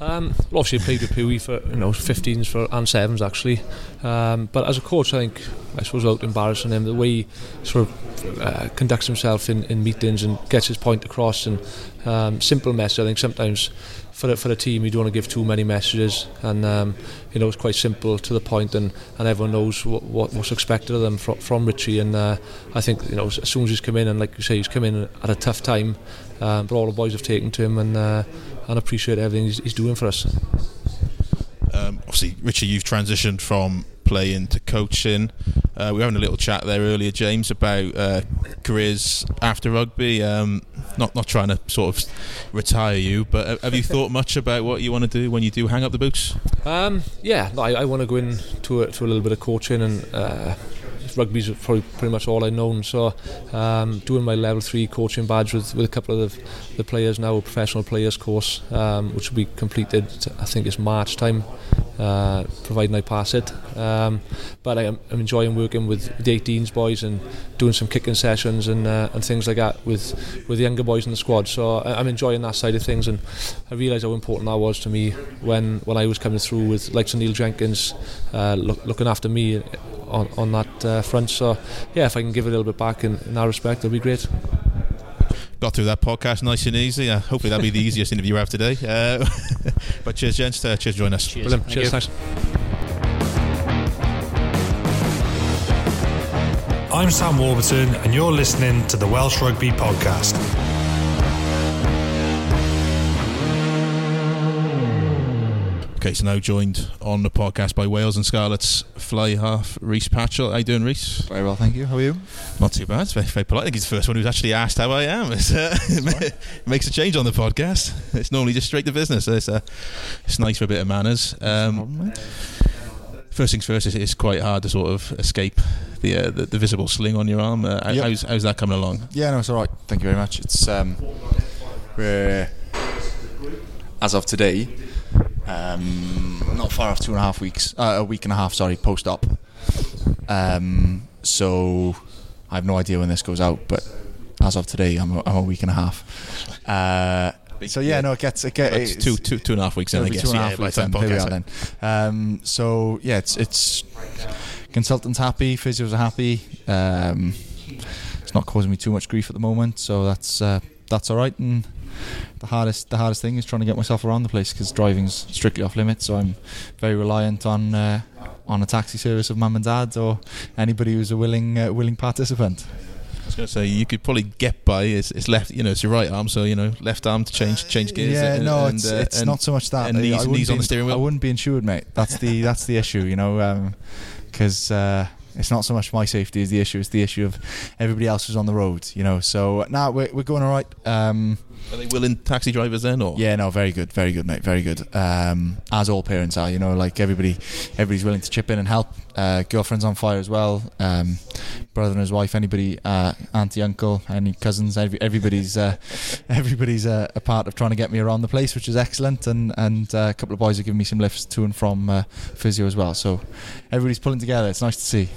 [0.00, 3.60] Um, well, obviously, I played with Pugh for you know 15s for and sevens actually.
[4.02, 5.42] Um, but as a coach, I think
[5.76, 7.26] I suppose without embarrassing him, the way he
[7.64, 11.60] sort of uh, conducts himself in, in meetings and gets his point across and
[12.06, 13.00] um, simple message.
[13.00, 13.68] I think sometimes
[14.12, 16.94] for the, for the team, you don't want to give too many messages, and um,
[17.34, 20.50] you know it's quite simple to the point, and, and everyone knows what, what what's
[20.50, 21.98] expected of them from, from Richie.
[21.98, 22.38] And uh,
[22.74, 24.68] I think you know as soon as he's come in, and like you say, he's
[24.68, 25.96] come in at a tough time,
[26.40, 28.22] um, but all the boys have taken to him and uh,
[28.68, 30.26] and appreciate everything he's, he's doing for us.
[31.72, 35.30] Um, obviously, Richie, you've transitioned from playing to coaching.
[35.76, 38.20] Uh, we were having a little chat there earlier, James, about uh,
[38.64, 40.22] careers after rugby.
[40.22, 40.62] Um,
[40.98, 42.04] not not trying to sort of
[42.52, 45.50] retire you, but have you thought much about what you want to do when you
[45.50, 46.34] do hang up the boots?
[46.64, 49.80] Um, yeah, I, I want to go into a, to a little bit of coaching
[49.80, 50.54] and uh,
[51.16, 52.82] rugby's probably pretty much all I've known.
[52.82, 53.14] So
[53.52, 56.42] um, doing my level three coaching badge with, with a couple of the,
[56.78, 60.04] the players now, a professional players course, um, which will be completed.
[60.38, 61.44] I think it's March time,
[61.98, 63.52] uh, providing I pass it.
[63.76, 64.20] Um,
[64.62, 67.20] but I am, I'm enjoying working with the 18s boys and
[67.58, 70.14] doing some kicking sessions and uh, and things like that with
[70.48, 71.48] with the younger boys in the squad.
[71.48, 73.18] So I, I'm enjoying that side of things, and
[73.70, 76.94] I realise how important that was to me when when I was coming through with
[76.94, 77.94] like Neil Jenkins
[78.32, 79.62] uh, look, looking after me
[80.08, 81.30] on, on that uh, front.
[81.30, 81.56] So
[81.94, 84.00] yeah, if I can give a little bit back in, in that respect, it'll be
[84.00, 84.26] great.
[85.60, 87.10] Got through that podcast nice and easy.
[87.10, 88.76] Uh, hopefully, that'll be the easiest interview we have today.
[88.82, 89.26] Uh,
[90.04, 90.64] but cheers, gents.
[90.64, 91.32] Uh, cheers, for joining us.
[91.32, 91.64] Brilliant.
[91.64, 92.08] Thank Cheers, thanks.
[96.92, 100.69] I'm Sam Warburton, and you're listening to the Welsh Rugby Podcast.
[106.00, 110.50] Okay, so now joined on the podcast by Wales and Scarlet's fly half, Rhys Patchell.
[110.50, 111.18] How you doing, Rhys?
[111.28, 111.84] Very well, thank you.
[111.84, 112.14] How are you?
[112.58, 113.02] Not too bad.
[113.02, 113.62] It's very, very polite.
[113.62, 115.30] I think he's the first one who's actually asked how I am.
[115.32, 116.34] It's, uh, it
[116.66, 117.92] makes a change on the podcast.
[118.18, 119.26] It's normally just straight to business.
[119.26, 119.60] So it's, uh,
[120.24, 121.34] it's nice for a bit of manners.
[121.42, 122.12] Um,
[123.28, 125.60] first things first, it's, it's quite hard to sort of escape
[126.00, 127.66] the uh, the, the visible sling on your arm.
[127.66, 128.04] Uh, Yep.
[128.04, 129.06] how's, how's that coming along?
[129.12, 129.70] Yeah, no, it's all right.
[129.86, 130.40] Thank you very much.
[130.40, 130.96] It's um,
[131.98, 132.48] we're
[134.00, 134.66] as of today,
[135.50, 138.54] um, not far off two and a half weeks, uh, a week and a half,
[138.54, 139.26] sorry, post op.
[140.28, 141.96] Um, so
[142.50, 143.86] I have no idea when this goes out, but
[144.42, 146.68] as of today, I'm a, I'm a week and a half.
[146.68, 147.32] Uh,
[147.66, 149.92] so yeah, no, it gets it gets It's two, two, two and a half weeks
[149.92, 150.22] in, I guess.
[150.22, 150.92] two and a yeah, half by weeks time.
[150.92, 151.44] Here we are then.
[151.82, 153.84] Um, so yeah, it's it's
[154.72, 156.40] consultants happy, physios are happy.
[156.66, 157.34] Um,
[158.22, 161.16] it's not causing me too much grief at the moment, so that's uh, that's all
[161.16, 161.38] right.
[161.38, 161.66] And
[162.40, 165.26] the hardest the hardest thing is trying to get myself around the place because driving's
[165.30, 166.06] strictly off limits.
[166.06, 166.34] So I'm
[166.78, 167.74] very reliant on.
[167.74, 168.00] Uh,
[168.46, 170.18] on a taxi service of mum and dad, or
[170.58, 172.66] anybody who's a willing uh, willing participant.
[173.22, 174.82] I was going to say you could probably get by.
[174.84, 177.32] It's, it's left, you know, it's your right arm, so you know, left arm to
[177.32, 178.14] change change gears.
[178.14, 179.88] Yeah, and- no, and, it's, uh, it's and- not so much that.
[179.90, 180.96] and I- knees- wouldn't knees on be- the steering wheel?
[180.96, 181.84] I wouldn't be insured, mate.
[181.94, 183.70] That's the that's the issue, you know,
[184.32, 187.38] because uh, it's not so much my safety is the issue; it's the issue of
[187.78, 189.20] everybody else who's on the road, you know.
[189.20, 190.66] So now we're we're going all right.
[190.84, 191.38] Um,
[191.72, 194.62] Are they willing taxi drivers then, or yeah, no, very good, very good, mate, very
[194.62, 194.82] good.
[194.94, 197.36] Um, as all parents are, you know, like everybody,
[197.72, 198.88] everybody's willing to chip in and help.
[199.14, 200.62] Uh, girlfriend's on fire as well.
[200.78, 201.18] Um,
[201.74, 205.76] brother and his wife, anybody, uh, auntie, uncle, any cousins, every, everybody's, uh,
[206.28, 209.26] everybody's uh, a part of trying to get me around the place, which is excellent.
[209.26, 211.88] And and uh, a couple of boys are giving me some lifts to and from
[211.88, 212.02] uh,
[212.34, 212.94] physio as well.
[212.94, 213.20] So
[213.70, 214.48] everybody's pulling together.
[214.48, 215.08] It's nice to see.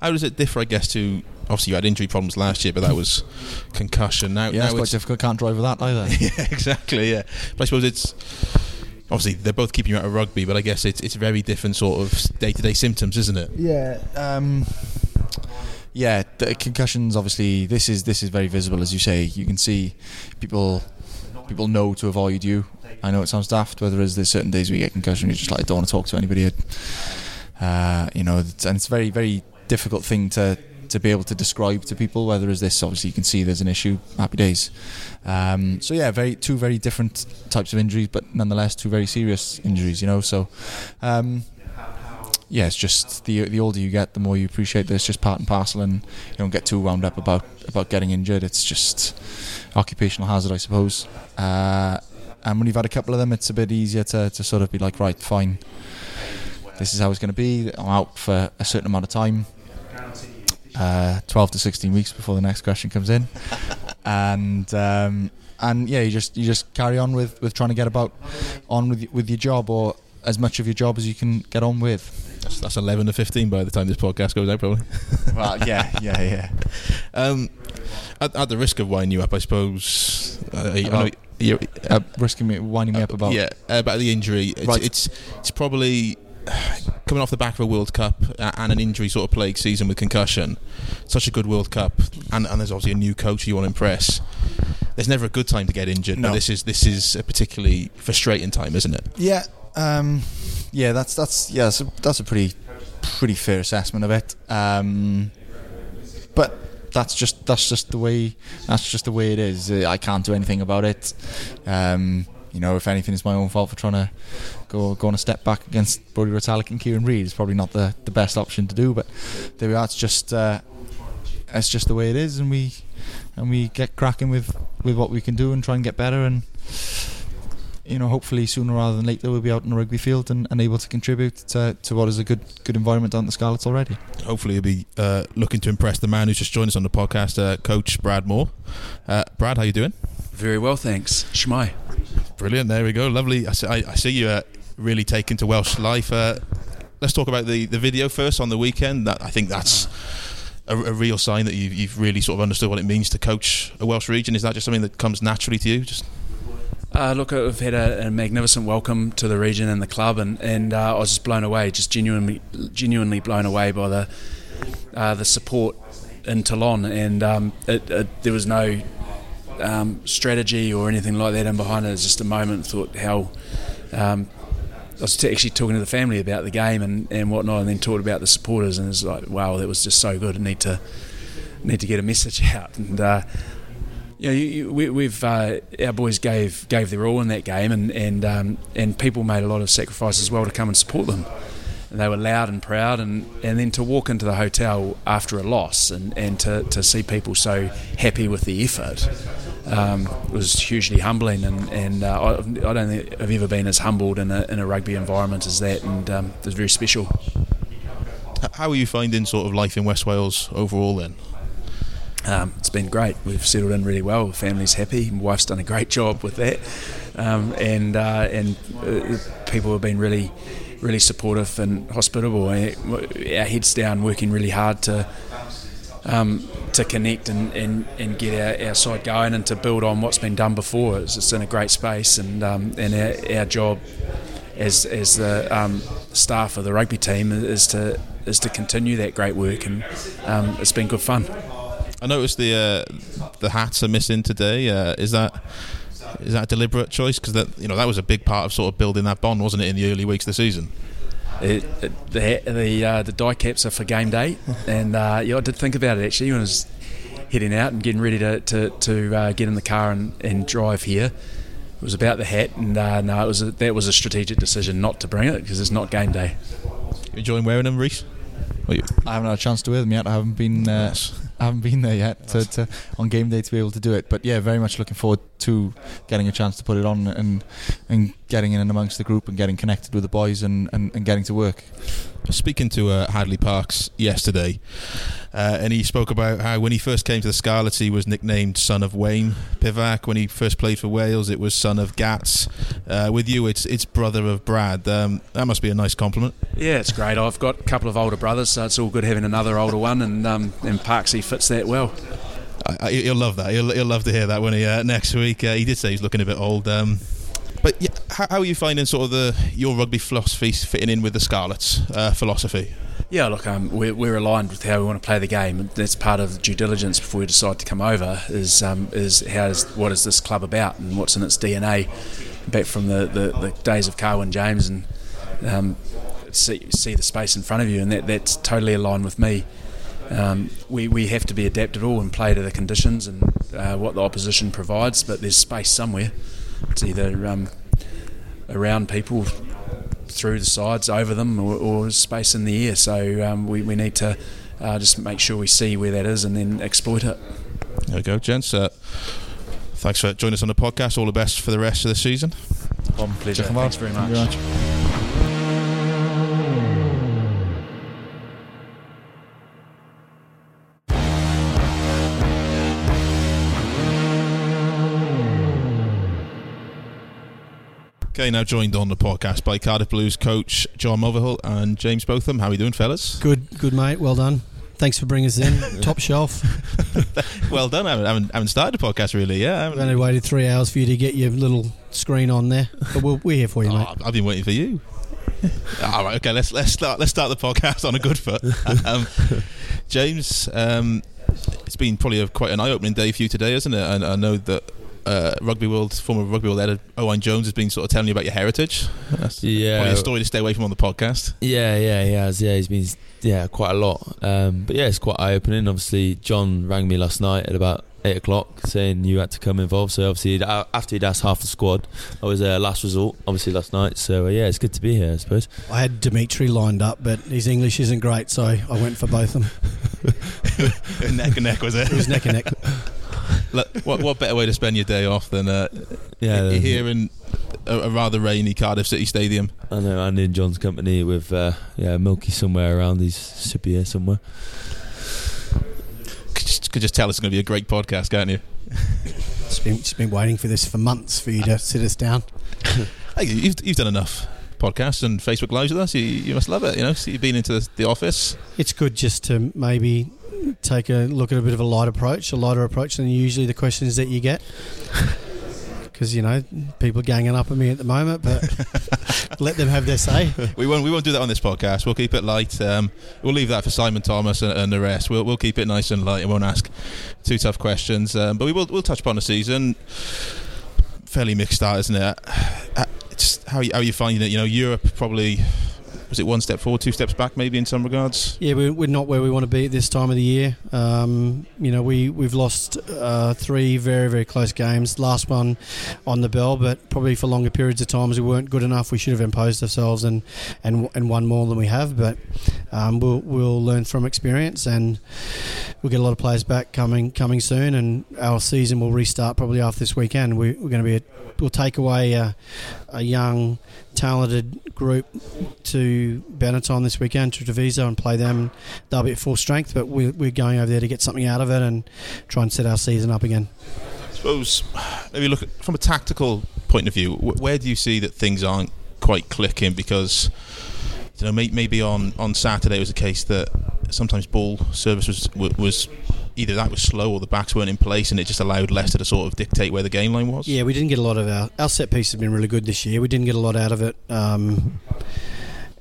[0.00, 2.82] How does it differ, I guess, to obviously you had injury problems last year, but
[2.82, 3.24] that was
[3.72, 4.34] concussion.
[4.34, 5.18] Now, Yeah, now it's quite difficult.
[5.18, 6.06] Can't drive with that either.
[6.20, 7.10] yeah, exactly.
[7.12, 7.22] Yeah,
[7.56, 8.14] but I suppose it's
[9.10, 11.76] obviously they're both keeping you out of rugby, but I guess it's it's very different
[11.76, 13.50] sort of day to day symptoms, isn't it?
[13.56, 14.00] Yeah.
[14.14, 14.66] Um,
[15.92, 17.16] yeah, the concussions.
[17.16, 19.22] Obviously, this is this is very visible, as you say.
[19.24, 19.94] You can see
[20.40, 20.82] people
[21.48, 22.66] people know to avoid you.
[23.02, 25.28] I know it sounds daft, but there is there's certain days where you get concussion,
[25.28, 26.50] you're just like I don't want to talk to anybody.
[27.60, 30.56] Uh, you know, and it's a very very difficult thing to
[30.90, 32.26] to be able to describe to people.
[32.26, 33.98] Whether is this obviously you can see there's an issue.
[34.16, 34.70] Happy days.
[35.24, 39.58] Um, so yeah, very two very different types of injuries, but nonetheless two very serious
[39.60, 40.00] injuries.
[40.02, 40.48] You know, so.
[41.02, 41.44] Um,
[42.50, 45.38] yeah, it's just the the older you get, the more you appreciate this just part
[45.38, 48.42] and parcel, and you don't get too wound up about about getting injured.
[48.42, 49.14] It's just
[49.76, 51.06] occupational hazard, I suppose.
[51.36, 51.98] Uh,
[52.44, 54.62] and when you've had a couple of them, it's a bit easier to, to sort
[54.62, 55.58] of be like, right, fine,
[56.78, 57.70] this is how it's going to be.
[57.76, 59.46] I'm out for a certain amount of time,
[60.78, 63.26] uh, 12 to 16 weeks before the next question comes in,
[64.04, 67.86] and um, and yeah, you just you just carry on with, with trying to get
[67.86, 68.12] about
[68.68, 71.62] on with with your job or as much of your job as you can get
[71.62, 72.24] on with.
[72.42, 74.84] That's, that's 11 to 15 by the time this podcast goes out, probably.
[75.34, 76.50] well, yeah, yeah, yeah.
[77.14, 77.50] Um,
[78.20, 80.42] at, at, the risk of winding you up, I suppose.
[80.52, 81.58] Uh, about, you,
[81.90, 84.48] uh, risking me winding me up about yeah about the injury.
[84.56, 84.84] It's, Right.
[84.84, 86.16] it's it's probably
[87.06, 89.88] coming off the back of a World Cup and an injury sort of plague season
[89.88, 90.56] with concussion.
[91.06, 91.94] Such a good World Cup,
[92.32, 94.20] and, and there's obviously a new coach you want to impress.
[94.96, 96.28] There's never a good time to get injured, No.
[96.28, 99.06] but this is this is a particularly frustrating time, isn't it?
[99.16, 99.44] Yeah,
[99.76, 100.22] um,
[100.72, 102.54] yeah, that's that's yeah, that's a, that's a pretty
[103.00, 104.34] pretty fair assessment of it.
[104.48, 105.30] Um,
[106.34, 108.34] but that's just that's just the way
[108.66, 109.70] that's just the way it is.
[109.70, 111.14] I can't do anything about it.
[111.64, 114.10] Um, you know, if anything, it's my own fault for trying to
[114.68, 117.24] go go on a step back against Brodie Retallick and Kieran Read.
[117.24, 119.06] It's probably not the, the best option to do, but
[119.58, 119.84] there we are.
[119.84, 120.60] It's just uh,
[121.52, 122.72] it's just the way it is, and we
[123.36, 126.24] and we get cracking with with what we can do and try and get better
[126.24, 126.42] and
[127.88, 130.46] you know, hopefully sooner rather than later we'll be out in the rugby field and,
[130.50, 133.66] and able to contribute to, to what is a good good environment on the Scarlets
[133.66, 133.96] already.
[134.24, 136.90] Hopefully, you'll be uh, looking to impress the man who's just joined us on the
[136.90, 138.50] podcast, uh, Coach Brad Mooar.
[139.06, 139.94] Uh, Brad, how you doing?
[140.32, 141.24] Very well, thanks.
[141.32, 141.72] Shwmae.
[142.38, 142.68] Brilliant.
[142.68, 143.08] There we go.
[143.08, 143.48] Lovely.
[143.48, 144.42] I see, I, I see you uh,
[144.76, 146.12] really taken to Welsh life.
[146.12, 146.36] Uh,
[147.00, 149.08] let's talk about the, the video first on the weekend.
[149.08, 149.88] That I think that's
[150.68, 153.18] a, a real sign that you've, you've really sort of understood what it means to
[153.18, 154.36] coach a Welsh region.
[154.36, 155.80] Is that just something that comes naturally to you?
[155.80, 156.04] Just
[156.94, 160.40] Uh, look, I've had a, a magnificent welcome to the region and the club, and,
[160.40, 162.40] and uh, I was just blown away, just genuinely,
[162.72, 164.08] genuinely blown away by the
[164.94, 165.76] uh, the support
[166.24, 168.80] in Toulon, and um, it, it, there was no
[169.60, 171.88] um, strategy or anything like that in behind it.
[171.88, 172.66] It was just a moment.
[172.66, 173.30] Thought how
[173.92, 174.28] um,
[174.98, 177.68] I was t- actually talking to the family about the game and, and whatnot, and
[177.68, 180.36] then talked about the supporters, and it's like, wow, that was just so good.
[180.36, 180.80] I need to
[181.62, 183.22] need to get a message out, and uh,
[184.18, 187.44] you know, you, you, we, we've uh, our boys gave gave their all in that
[187.44, 190.68] game, and and um, and people made a lot of sacrifices as well to come
[190.68, 191.24] and support them.
[191.90, 195.38] And they were loud and proud, and, and then to walk into the hotel after
[195.38, 199.08] a loss and, and to, to see people so happy with the effort
[199.66, 201.44] um, was hugely humbling.
[201.44, 204.58] And, and uh, I, I don't think I've ever been as humbled in a, in
[204.58, 207.08] a rugby environment as that, and um, it was very special.
[208.54, 211.14] how are you finding sort of life in West Wales overall then?
[212.26, 213.16] Um, it's been great.
[213.24, 214.32] We've settled in really well.
[214.32, 215.10] Family's happy.
[215.10, 216.58] My wife's done a great job with that,
[217.16, 219.18] um, and uh, and uh,
[219.50, 220.30] people have been really,
[220.80, 222.48] really supportive and hospitable.
[222.48, 222.70] Uh,
[223.38, 225.06] Our heads down, working really hard to
[226.04, 230.00] um, to connect and, and, and get our, our side going and to build on
[230.00, 231.00] what's been done before.
[231.00, 233.78] It's, it's in a great space, and um, and our, our job
[234.56, 235.80] as as the um,
[236.12, 239.84] staff of the rugby team is to is to continue that great work, and
[240.24, 241.26] um, it's been good fun.
[242.00, 244.68] I noticed the uh, the hats are missing today.
[244.68, 245.34] Uh, is that
[246.20, 247.18] is that a deliberate choice?
[247.18, 249.40] Because that you know that was a big part of sort of building that bond,
[249.40, 250.70] wasn't it, in the early weeks of the season?
[251.40, 255.36] It, it, the the uh, the Dai caps are for game day, and uh, yeah,
[255.36, 256.66] I did think about it actually when I was
[257.30, 260.46] heading out and getting ready to to, to uh, get in the car and, and
[260.46, 261.06] drive here.
[261.76, 264.38] It was about the hat, and uh, no, it was a, that was a strategic
[264.38, 266.36] decision not to bring it because it's not game day.
[267.12, 268.04] You enjoying wearing them, Rhys?
[268.68, 270.06] I haven't had a chance to wear them yet.
[270.06, 270.94] I haven't been uh,
[271.40, 272.68] I haven't been there yet to, to,
[272.98, 274.08] on game day to be able to do it.
[274.08, 275.72] But yeah, very much looking forward to
[276.06, 277.44] getting a chance to put it on and
[277.88, 280.94] and getting in and amongst the group and getting connected with the boys and, and,
[280.94, 281.64] and getting to work.
[282.16, 284.60] I was speaking to uh, Hadleigh Parkes yesterday,
[285.32, 288.06] uh, and he spoke about how when he first came to the Scarlets, he was
[288.06, 290.06] nicknamed Son of Wayne Pivac.
[290.06, 292.46] When he first played for Wales, it was Son of Gats.
[292.86, 294.86] Uh, with you, it's it's brother of Brad.
[294.86, 296.34] Um, that must be a nice compliment.
[296.54, 297.16] Yeah, it's great.
[297.16, 300.02] I've got a couple of older brothers, so it's all good having another older one,
[300.02, 301.94] and um, and Parksy fits that well.
[302.80, 303.50] I, he'll love that.
[303.50, 305.42] He'll, he'll love to hear that when he uh, next week.
[305.44, 306.68] Uh, he did say he's looking a bit old.
[306.68, 306.98] Um,
[307.62, 311.02] but yeah, how, how are you finding sort of the your rugby philosophy fitting in
[311.02, 312.74] with the Scarlets uh, philosophy?
[313.10, 315.70] Yeah, look, um, we're, we're aligned with how we want to play the game.
[315.74, 318.22] That's part of due diligence before we decide to come over.
[318.28, 321.88] Is um, is how is what is this club about and what's in its DNA,
[322.50, 324.84] back from the, the, the days of Carwyn James and
[325.46, 325.76] um,
[326.32, 329.44] see, see the space in front of you, and that, that's totally aligned with me.
[330.10, 333.22] Um, we, we have to be adaptable and play to the conditions and
[333.54, 336.12] uh, what the opposition provides, but there's space somewhere.
[336.70, 337.48] It's either um,
[338.48, 339.26] around people,
[340.06, 342.76] through the sides, over them, or, or space in the air.
[342.76, 344.16] So um, we, we need to
[344.60, 347.18] uh, just make sure we see where that is and then exploit it.
[347.86, 348.52] There we go, gents.
[348.52, 348.68] Uh,
[349.74, 350.98] thanks for joining us on the podcast.
[350.98, 352.32] All the best for the rest of the season.
[352.98, 353.42] On pleasure.
[353.42, 353.74] Check 'em out.
[353.74, 354.67] Thanks very Thank you very much.
[368.18, 372.40] Okay, now joined on the podcast by Cardiff Blues coach John Mulvihill and James Botham.
[372.40, 373.16] How are you doing, fellas?
[373.20, 374.00] Good, good, mate.
[374.00, 374.42] Well done.
[374.74, 375.80] Thanks for bringing us in.
[375.82, 376.42] Top shelf.
[377.52, 377.86] well done.
[377.86, 379.36] I haven't, haven't, haven't started the podcast really.
[379.36, 382.48] Yeah, I I've only waited three hours for you to get your little screen on
[382.48, 383.86] there, but we'll, we're here for you, mate.
[383.88, 384.80] Oh, I've been waiting for you.
[385.84, 386.32] All right, okay.
[386.32, 388.42] Let's let's start let's start the podcast on a good foot.
[388.84, 389.06] Um,
[389.88, 393.80] James, um, it's been probably a, quite an eye-opening day for you today, isn't it?
[393.80, 394.72] And I know that
[395.08, 398.12] uh, rugby world former rugby world editor Owen Jones has been sort of telling you
[398.12, 398.86] about your heritage.
[399.10, 399.78] That's Yeah.
[399.78, 401.32] probably a story to stay away from on the podcast.
[401.40, 402.40] Yeah, yeah, he has.
[402.42, 402.86] Yeah, he's been
[403.22, 404.18] yeah quite a lot.
[404.22, 405.66] Um, but yeah, it's quite eye opening.
[405.66, 409.58] Obviously, John rang me last night at about eight o'clock saying you had to come
[409.58, 409.92] involved.
[409.92, 411.88] So obviously, he'd- uh, after he'd asked half the squad,
[412.22, 413.16] I was uh, last resort.
[413.26, 413.98] Obviously last night.
[413.98, 415.12] So uh, yeah, it's good to be here.
[415.14, 415.48] I suppose.
[415.72, 419.34] I had Dimitri lined up, but his English isn't great, so I went for both
[419.34, 421.16] of them.
[421.16, 421.90] neck and neck was it?
[421.90, 422.52] It was neck and neck.
[423.52, 425.68] Look, what what better way to spend your day off than uh,
[426.20, 427.08] Yeah, he- here in
[427.66, 429.50] a, a rather rainy Cardiff City Stadium?
[429.70, 430.04] I know.
[430.06, 433.00] And in John's company with uh, yeah Milky somewhere around.
[433.00, 434.20] He's should be here somewhere.
[436.34, 438.40] Could just, could just tell it's going to be a great podcast, can't you?
[439.48, 442.22] It's been, it's been waiting for this for months for you to sit us down.
[443.16, 444.26] Hey, you've, you've done enough
[444.58, 445.94] podcasts and Facebook Lives with us.
[445.94, 446.76] You, you must love it.
[446.76, 448.36] You know, so you've been into the, the office.
[448.58, 450.10] It's good just to maybe
[450.62, 453.46] take a look at a bit of a light approach, a lighter approach than usually
[453.46, 454.42] the questions that you get.
[455.92, 456.44] Because you know
[456.78, 458.40] people are ganging up at me at the moment, but
[459.40, 460.32] let them have their say.
[460.56, 461.86] We won't we won't do that on this podcast.
[461.86, 462.60] We'll keep it light.
[462.60, 465.10] Um, we'll leave that for Simon Thomas and, and the rest.
[465.10, 466.20] We'll we'll keep it nice and light.
[466.20, 466.70] and won't ask
[467.24, 468.14] too tough questions.
[468.14, 469.74] Um, but we will we'll touch upon the season.
[471.04, 472.18] Fairly mixed start, isn't it?
[472.76, 474.30] Uh, It's how how you finding it?
[474.30, 475.40] You know, Europe probably
[476.08, 478.36] was it one step forward, two steps back, maybe in some regards.
[478.40, 480.56] Yeah, we're, not where we want to be at this time of the year.
[480.72, 484.98] Um, you know, we we've lost uh, three very very close games.
[484.98, 485.56] Last one
[486.06, 488.90] on the bell, but probably for longer periods of times we weren't good enough.
[488.90, 490.22] We should have imposed ourselves and
[490.64, 491.96] and and won more than we have.
[491.96, 492.16] But
[492.72, 494.98] um, we'll we'll learn from experience and
[495.82, 497.74] we'll get a lot of players back coming coming soon.
[497.74, 500.38] And our season will restart probably after this weekend.
[500.38, 501.02] We, we're going to be a,
[501.38, 502.34] we'll take away a,
[502.88, 503.58] a young
[503.98, 505.06] talented group
[505.64, 508.52] to Benetton this weekend to Treviso and play them.
[508.88, 511.40] They'll be at full strength, but we're, we're going over there to get something out
[511.40, 511.88] of it and
[512.28, 513.48] try and set our season up again.
[514.08, 514.62] I suppose
[515.12, 517.14] maybe look at, from a tactical point of view.
[517.14, 519.72] Where do you see that things aren't quite clicking?
[519.72, 520.30] Because
[521.18, 523.48] you know, maybe on, on Saturday it was a case that
[523.90, 525.88] sometimes ball service was was
[526.38, 528.98] either that was slow or the backs weren't in place, and it just allowed Leicester
[528.98, 530.46] to sort of dictate where the game line was.
[530.46, 532.64] Yeah, we didn't get a lot of our our set piece has been really good
[532.64, 533.00] this year.
[533.00, 534.80] We didn't get a lot out of it um,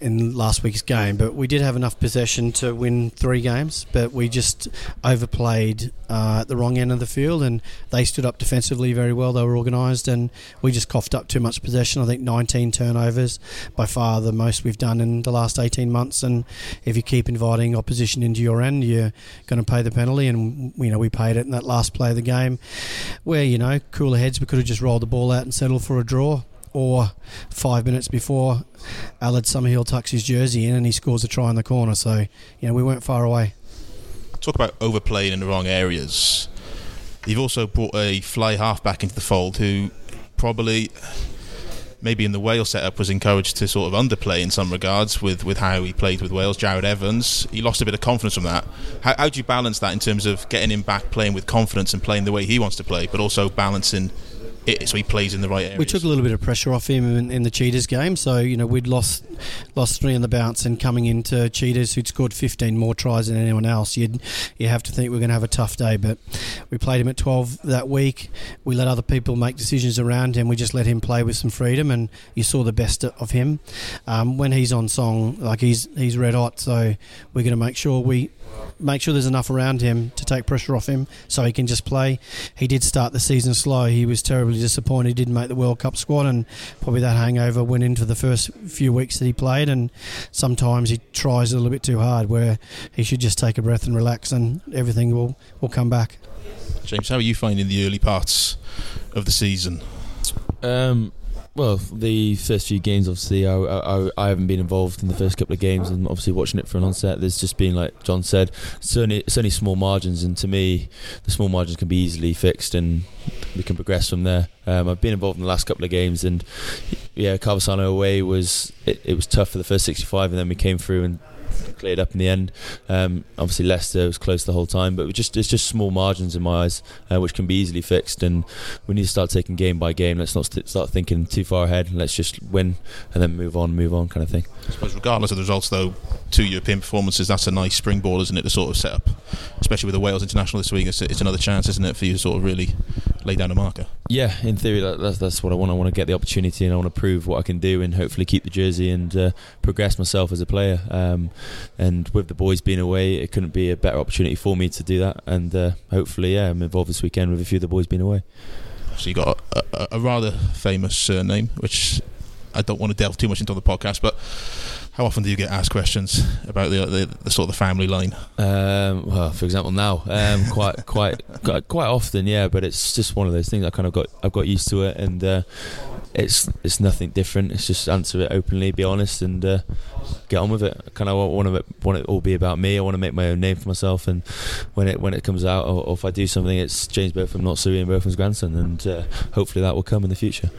[0.02, 3.86] in last week's game, but we did have enough possession to win three games.
[3.92, 4.68] But we just
[5.04, 9.14] overplayed uh, at the wrong end of the field, and they stood up defensively very
[9.14, 9.34] well.
[9.34, 10.30] They were organised, and
[10.62, 12.02] we just coughed up too much possession.
[12.02, 13.40] I think 19 turnovers,
[13.76, 16.24] by far the most we've done in the last 18 months.
[16.24, 16.46] And
[16.86, 19.14] if you keep inviting opposition into your end, you're
[19.48, 20.28] going to pay the penalty.
[20.28, 22.60] And you know we paid it in that last play of the game,
[23.24, 25.84] where you know cooler heads we could have just rolled the ball out and settled
[25.84, 26.44] for a draw.
[26.74, 27.12] Or
[27.50, 28.64] five minutes before,
[29.22, 31.96] Aled Summerhill tucks his jersey in and he scores a try in the corner.
[31.96, 32.26] So,
[32.60, 33.54] you know, we weren't far away.
[34.42, 36.48] Talk about overplaying in the wrong areas.
[37.26, 39.92] You've also brought a fly half back into the fold who
[40.38, 40.92] probably
[42.02, 45.44] maybe in the Wales setup was encouraged to sort of underplay in some regards with,
[45.44, 46.58] with how he played with Wales.
[46.58, 48.66] Jarrod Evans, he lost a bit of confidence from that.
[49.02, 51.94] How, how do you balance that in terms of getting him back playing with confidence
[51.94, 54.12] and playing the way he wants to play, but also balancing
[54.68, 55.80] it so he plays in the right areas?
[55.80, 58.16] We took a little bit of pressure off him in, in the Cheetahs game.
[58.16, 59.26] So, you know, we'd lost
[59.76, 63.38] lost three on the bounce and coming into Cheetahs who'd scored 15 more tries than
[63.38, 64.22] anyone else, you'd
[64.58, 65.98] you have to think we're going to have a tough day.
[65.98, 66.18] But
[66.70, 68.30] we played him at 12 that week.
[68.64, 70.48] We let other people make decisions around him.
[70.48, 73.60] We just let him play with some freedom and you saw the best of him.
[74.06, 76.60] Um, when he's on song, like he's he's red hot.
[76.60, 76.96] So
[77.34, 78.32] we're going to make sure we
[78.80, 81.86] make sure there's enough around him to take pressure off him so he can just
[81.86, 82.20] play.
[82.56, 83.86] He did start the season slow.
[83.86, 85.10] He was terribly disappointed.
[85.10, 86.46] He didn't make the World Cup squad, and
[86.82, 89.70] probably that hangover went into the first few weeks that he played.
[89.70, 89.92] And
[90.32, 92.60] sometimes he tries a little bit too hard, where
[92.94, 96.18] he should just take a breath and relax, and everything will, will come back.
[96.86, 98.58] James, how are you finding the early parts
[99.14, 99.82] of the season?
[100.64, 101.12] Um,
[101.58, 105.38] well, the first few games, obviously, I, I, I haven't been involved in the first
[105.38, 108.22] couple of games, and obviously watching it from an onset, there's just been like John
[108.22, 110.88] said, it's only, small margins, and to me,
[111.24, 113.02] the small margins can be easily fixed, and
[113.56, 114.50] we can progress from there.
[114.68, 116.44] Um, I've been involved in the last couple of games, and
[117.16, 120.56] yeah, Calvisano away was it, it was tough for the first 65, and then we
[120.56, 121.20] came through and
[121.78, 122.52] cleared up in the end.
[122.90, 126.44] Um, obviously, Leicester was close the whole time, but just it's just small margins in
[126.44, 128.24] my eyes, uh, which can be easily fixed.
[128.24, 128.44] And
[128.86, 130.18] we need to start taking game by game.
[130.18, 131.94] Let's not st- start thinking too far ahead.
[131.94, 132.76] Let's just win
[133.14, 134.46] and then move on, move on, kind of thing.
[134.68, 135.94] I suppose, regardless of the results, though,
[136.32, 139.10] two European performances, that's a nice springboard, isn't it, to sort of set up,
[139.60, 140.88] especially with the Wales international this week.
[140.88, 142.76] It's, it's another chance, isn't it, for you to sort of really
[143.24, 143.88] lay down a marker?
[144.10, 145.72] Yeah, in theory, that, that's, that's what I want.
[145.72, 147.82] I want to get the opportunity and I want to prove what I can do
[147.82, 149.32] and hopefully keep the jersey and uh,
[149.62, 150.80] progress myself as a player.
[150.90, 151.30] Um,
[151.78, 154.84] and with the boys being away, it couldn't be a better opportunity for me to
[154.84, 155.22] do that.
[155.26, 158.02] And uh, hopefully, yeah, I'm involved this weekend with a few of the boys being
[158.02, 158.24] away.
[158.98, 162.02] So you got a, a, a rather famous surname, which
[162.56, 164.18] I don't want to delve too much into on the podcast, but
[164.98, 167.86] how often do you get asked questions about the, the, the sort of the family
[167.86, 168.16] line?
[168.40, 171.22] Um, well, for example, now um, quite quite
[171.68, 172.48] quite often, yeah.
[172.48, 173.64] But it's just one of those things.
[173.64, 175.44] I kind of got I've got used to it, and uh,
[176.18, 177.52] it's it's nothing different.
[177.52, 179.60] It's just answer it openly, be honest, and uh,
[180.30, 180.76] get on with it.
[180.96, 182.78] Kind of want to want it all be about me.
[182.78, 184.26] I want to make my own name for myself, and
[184.74, 187.44] when it when it comes out, or, or if I do something, it's James Botham,
[187.44, 189.04] not Sir Ian Botham's grandson, and uh,
[189.34, 190.50] hopefully that will come in the future.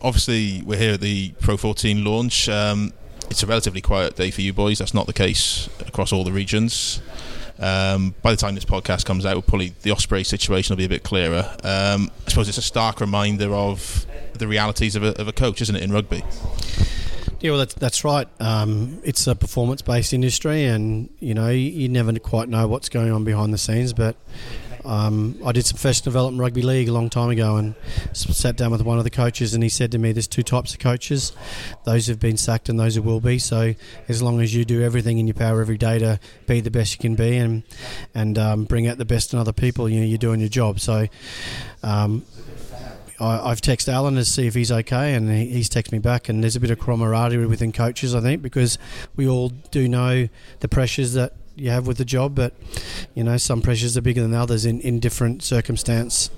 [0.00, 2.48] Obviously, we're here at the Pro 14 launch.
[2.48, 2.92] Um,
[3.30, 4.78] it's a relatively quiet day for you boys.
[4.78, 7.02] That's not the case across all the regions.
[7.58, 10.88] Um, by the time this podcast comes out, probably the Osprey situation will be a
[10.88, 11.44] bit clearer.
[11.62, 15.60] Um, I suppose it's a stark reminder of the realities of a, of a coach,
[15.60, 16.22] isn't it, in rugby?
[17.40, 18.28] Yeah, well, that's, that's right.
[18.38, 23.24] Um, it's a performance-based industry, and you know you, never quite know what's going on
[23.24, 23.94] behind the scenes.
[23.94, 24.14] But
[24.84, 27.74] um, I did some professional development rugby league a long time ago, and
[28.12, 30.74] sat down with one of the coaches, and he said to me, "There's two types
[30.74, 31.32] of coaches:
[31.84, 33.38] those who've been sacked and those who will be.
[33.38, 33.74] So
[34.06, 36.92] as long as you do everything in your power every day to be the best
[36.92, 37.62] you can be, and
[38.14, 40.78] and um, bring out the best in other people, you know, you're doing your job.
[40.78, 41.06] So."
[43.20, 46.28] I, have texted Allen to see if he's okay, and he, he's texted me back.
[46.28, 48.78] And there's a bit of camaraderie within coaches, I think, because
[49.16, 50.28] we all do know
[50.60, 52.54] the pressures that you have with the job, but
[53.14, 56.30] you know some pressures are bigger than others in, in different circumstance.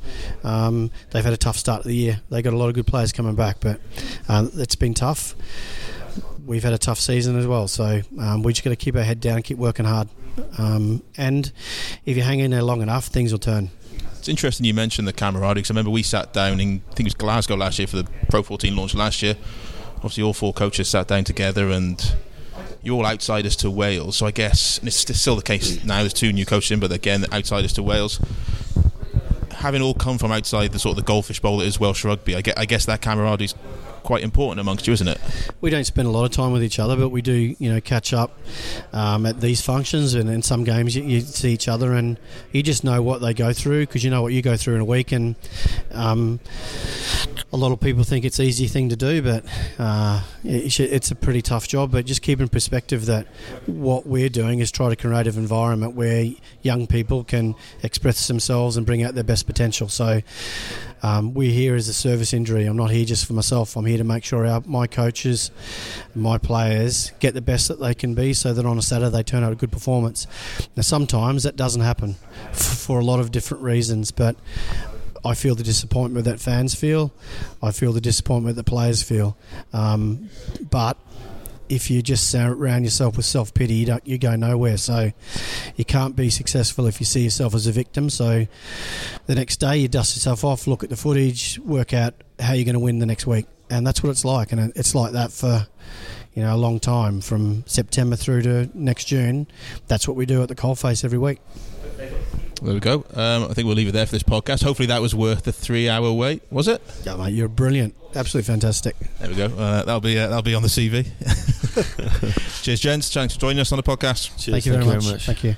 [0.42, 2.20] Um, they've had a tough start of the year.
[2.30, 3.80] They got a lot of good players coming back, but
[4.28, 5.36] um, it's been tough.
[6.44, 9.02] We've had a tough season as well, so um, we just got to keep our
[9.02, 10.08] head down, keep working hard,
[10.58, 11.52] um, and
[12.04, 13.70] if you hang in there long enough, things will turn.
[14.22, 17.00] It's interesting you mentioned the camaraderie because I remember we sat down in I think
[17.00, 19.36] it was Glasgow last year for the Pro 14 launch last year.
[19.96, 22.14] Obviously, all four coaches sat down together and
[22.84, 24.16] you're all outsiders to Wales.
[24.18, 25.98] So I guess and it's still the case now.
[26.02, 28.20] There's two new coaches in, but again, outsiders to Wales.
[29.50, 32.36] Having all come from outside the sort of the goldfish bowl that is Welsh rugby,
[32.36, 33.48] I guess, I guess that camaraderie
[34.02, 35.20] quite important amongst you, isn't it?
[35.60, 37.80] We don't spend a lot of time with each other, but we do, you know,
[37.80, 38.38] catch up
[38.92, 42.18] um, at these functions and in some games you, you, see each other and
[42.52, 44.80] you just know what they go through because you know what you go through in
[44.80, 45.36] a week and
[45.92, 46.40] um,
[47.52, 49.44] a lot of people think it's an easy thing to do, but
[49.78, 51.92] uh, it's a pretty tough job.
[51.92, 53.26] But just keep in perspective that
[53.66, 56.26] what we're doing is try to create an environment where
[56.62, 59.88] young people can express themselves and bring out their best potential.
[59.88, 60.22] So
[61.02, 62.66] um, we're here as a service injury.
[62.66, 63.76] I'm not here just for myself.
[63.76, 65.50] I'm here to make sure our my coaches,
[66.14, 69.22] my players get the best that they can be, so that on a Saturday they
[69.22, 70.26] turn out a good performance.
[70.76, 72.14] Now sometimes that doesn't happen
[72.52, 74.36] for a lot of different reasons, but
[75.24, 77.12] I feel the disappointment that fans feel.
[77.62, 79.36] I feel the disappointment that players feel.
[79.72, 80.30] Um,
[80.70, 80.96] but
[81.68, 84.76] if you just surround yourself with self pity, you, you go nowhere.
[84.76, 85.12] So
[85.76, 88.10] you can't be successful if you see yourself as a victim.
[88.10, 88.46] So
[89.26, 92.64] the next day, you dust yourself off, look at the footage, work out how you're
[92.64, 94.52] going to win the next week, and that's what it's like.
[94.52, 95.66] And it's like that for
[96.34, 99.46] you know a long time, from September through to next June.
[99.86, 101.38] That's what we do at the coalface every week.
[102.62, 103.04] There we go.
[103.14, 104.62] Um, I think we'll leave it there for this podcast.
[104.62, 106.42] Hopefully, that was worth the three-hour wait.
[106.50, 106.80] Was it?
[107.04, 107.94] Yeah, mate, you're brilliant.
[108.14, 108.94] Absolutely fantastic.
[109.18, 109.46] There we go.
[109.46, 111.08] Uh, that'll be uh, that'll be on the CV.
[112.62, 113.12] Cheers, gents.
[113.12, 114.30] Thanks for joining us on the podcast.
[114.38, 114.54] Cheers.
[114.54, 115.04] Thank you very, Thank much.
[115.04, 115.26] very much.
[115.26, 115.56] Thank you.